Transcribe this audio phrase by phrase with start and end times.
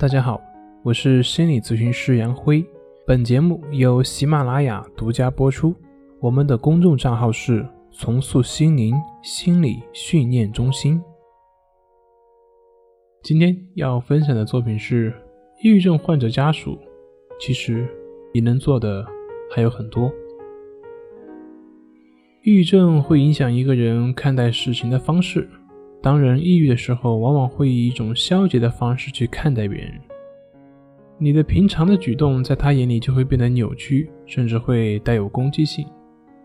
[0.00, 0.40] 大家好，
[0.82, 2.64] 我是心理咨询师杨辉。
[3.06, 5.76] 本节目由喜马拉雅独家播出。
[6.20, 10.98] 我们的公众账号是“重塑心灵心理训练中心”。
[13.22, 15.12] 今天要分享的作品是：
[15.62, 16.78] 抑郁症患者家属，
[17.38, 17.86] 其实
[18.32, 19.06] 你能做的
[19.54, 20.10] 还有很多。
[22.42, 25.46] 抑郁症会影响一个人看待事情的方式。
[26.02, 29.92] 当人抑郁的时候，往往会以一种消极的方式去看待别人。
[31.18, 35.86] 你的平常的举动，在他眼里就会变得扭曲，甚至会带有攻击性。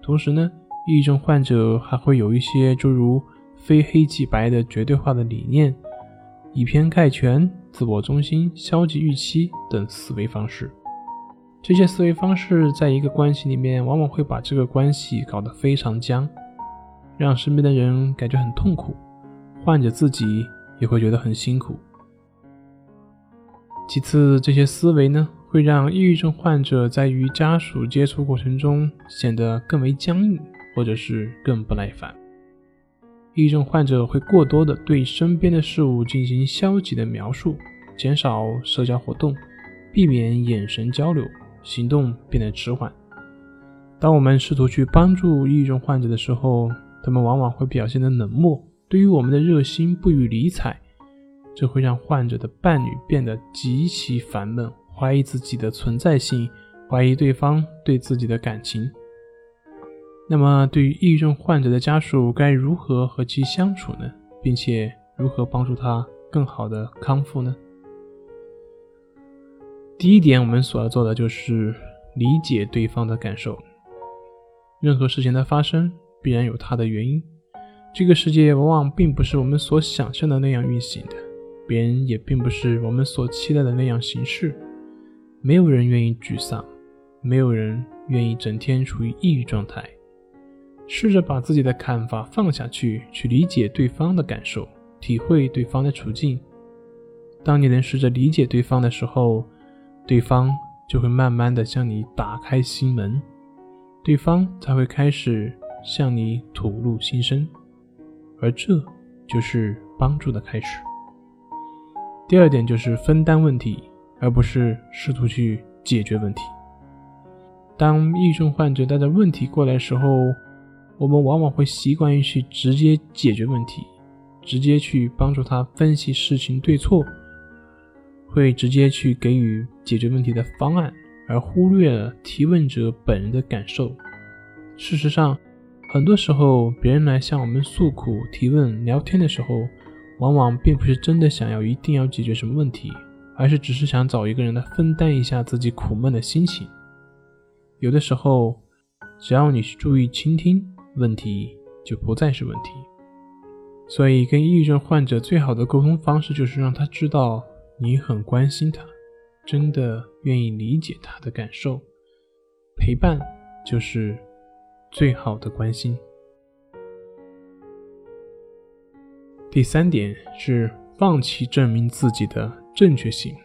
[0.01, 0.51] 同时呢，
[0.85, 3.23] 抑郁症患者还会有一些诸如
[3.55, 5.73] 非黑即白的绝对化的理念、
[6.53, 10.69] 以偏概全、自我中心、消极预期等思维方式。
[11.61, 16.27] 这些思维方式在一个关系里面，往往会把这个关系搞得非常僵，
[17.17, 18.93] 让身边的人感觉很痛苦。
[19.65, 20.45] 患者自己
[20.79, 21.75] 也会觉得很辛苦。
[23.89, 30.39] 其次，这些思维呢，会让抑郁症患者在与家属接触过程中显得更为僵硬，
[30.75, 32.13] 或者是更不耐烦。
[33.33, 37.57] 抑郁症患者会过多的对身边的事物进行消极的描述，
[37.97, 39.35] 减少社交活动，
[39.91, 41.25] 避免眼神交流，
[41.63, 42.93] 行动变得迟缓。
[43.99, 46.69] 当我们试图去帮助抑郁症患者的时候，
[47.03, 48.63] 他们往往会表现得冷漠。
[48.87, 50.79] 对于我们的热心不予理睬，
[51.55, 56.49] 这会让患者的伴侣变得极其烦闷，怀疑自己的存在性，
[56.89, 58.89] 怀疑对方对自己的感情。
[60.29, 64.11] 那么，对于抑郁症患者的家属，该如何和其相处呢？
[64.41, 67.55] 并且如何帮助他更好的康复呢？
[69.97, 71.73] 第一点，我们所要做的就是
[72.15, 73.57] 理解对方的感受。
[74.81, 77.23] 任何事情的发生，必然有它的原因。
[77.95, 81.15] 这个世界往往并不是我们所想象的那样运行的，
[81.65, 84.53] 别人也并不是我们所期待的那样行事。
[85.41, 86.65] 没有人愿意沮丧，
[87.21, 89.81] 没有人愿意整天处于抑郁状态。
[90.87, 94.67] 试着把自己的看法放下去，去理解对方的感受，
[94.99, 96.37] 体会对方的处境。
[97.45, 99.47] 当你能试着理解对方的时候，
[100.05, 100.51] 对方
[100.89, 103.21] 就会慢慢的向你打开心门，
[104.03, 107.47] 对方才会开始向你吐露心声。
[108.41, 108.83] 而这
[109.27, 110.79] 就是帮助的开始。
[112.27, 113.83] 第二点就是分担问题，
[114.19, 116.41] 而不是试图去解决问题。
[117.77, 120.07] 当抑郁症患者带着问题过来的时候，
[120.97, 123.83] 我们往往会习惯于去直接解决问题，
[124.41, 127.03] 直接去帮助他分析事情对错，
[128.27, 130.91] 会直接去给予解决问题的方案，
[131.27, 133.95] 而忽略了提问者本人的感受。
[134.77, 135.37] 事实上，
[135.95, 139.65] 很多时候，别人来向我们诉苦、提问、聊天的时候，
[140.19, 142.91] 往往并不是真的想要一定要解决什么问题，
[143.37, 146.67] 而是只是想找一个人来分担一下自己苦闷的心情。
[147.79, 148.61] 有的时候，
[149.17, 150.61] 只要你去注意倾听，
[150.97, 152.71] 问题就不再是问题。
[153.87, 157.41] 所以，跟抑郁症患者最好的沟通方式就是让他知道
[157.79, 158.83] 你很关心他，
[159.45, 161.81] 真的愿意理解他的感受。
[162.75, 163.17] 陪伴
[163.65, 164.17] 就是。
[164.91, 165.97] 最好的关心。
[169.51, 173.35] 第三点是放弃证明自己的正确性。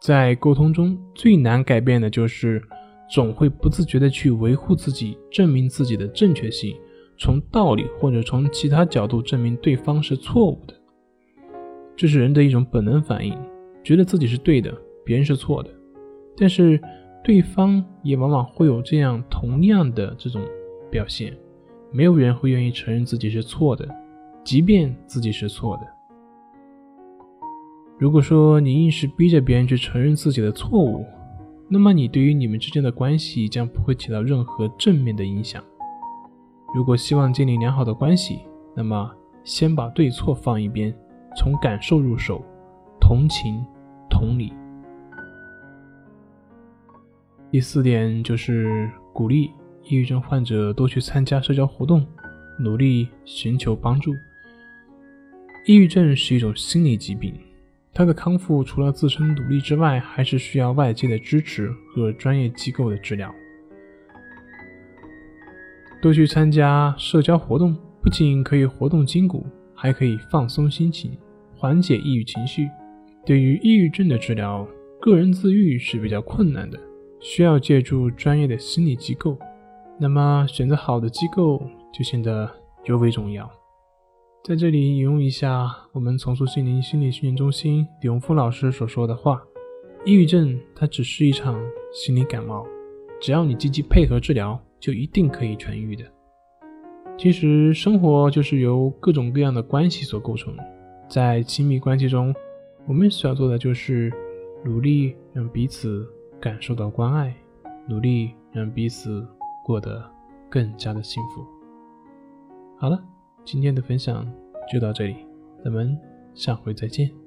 [0.00, 2.62] 在沟通中最难改变的就是
[3.08, 6.76] 总会不自觉的去维护自己，证明自己的正确性，
[7.18, 10.74] 从道理或者从其他角度证明对方是错误的。
[11.96, 13.36] 这是人的一种本能反应，
[13.82, 15.70] 觉得自己是对的，别人是错的。
[16.36, 16.80] 但是。
[17.24, 20.42] 对方也往往会有这样同样的这种
[20.90, 21.34] 表现，
[21.90, 23.88] 没有人会愿意承认自己是错的，
[24.44, 25.82] 即便自己是错的。
[27.98, 31.06] 如果说你硬是逼着别人去承认自己的错误，
[31.66, 35.64] 那么你对于你们之间的关系将不会起到任何正面的影响。
[36.74, 38.40] 如果希望建立良好的关系，
[38.76, 39.10] 那么
[39.44, 40.94] 先把对错放一边，
[41.38, 42.44] 从感受入手，
[43.00, 43.64] 同情、
[44.10, 44.52] 同理。
[47.54, 49.48] 第四点就是鼓励
[49.84, 52.04] 抑郁症患者多去参加社交活动，
[52.58, 54.10] 努力寻求帮助。
[55.64, 57.32] 抑郁症是一种心理疾病，
[57.92, 63.32] 它的康复除了自身努力之外，还是需要外界的支持和专业机构的治疗。
[66.02, 69.46] 多去参加社交活动，不仅可以活动筋骨，
[69.76, 71.16] 还可以放松心情，
[71.54, 72.68] 缓解抑郁情绪。
[73.24, 74.66] 对于抑郁症的治疗，
[75.00, 76.76] 个人自愈是比较困难的。
[77.24, 79.38] 需要借助专业的心理机构，
[79.98, 81.58] 那么选择好的机构
[81.90, 82.48] 就显得
[82.84, 83.50] 尤为重要。
[84.44, 89.42] 在这里引用一下我们重塑心灵心理训练中心李永富老师所说的话：
[90.04, 91.58] 抑郁症它只是一场
[91.94, 92.66] 心理感冒，
[93.18, 96.04] 只要你积极配合治疗，就一定可以痊愈的。
[97.16, 100.54] 其实生活就是由各种各样的关系所构成，
[101.08, 102.34] 在亲密关系中，
[102.86, 104.12] 我们需要做的就是
[104.62, 106.06] 努力让彼此
[106.44, 107.34] 感受到关爱，
[107.88, 109.26] 努力让彼此
[109.64, 110.04] 过得
[110.50, 111.42] 更加的幸福。
[112.76, 113.02] 好了。
[113.46, 114.26] 今天的分享
[114.72, 115.16] 就到这里，
[115.62, 115.98] 咱们
[116.34, 117.23] 下回再见。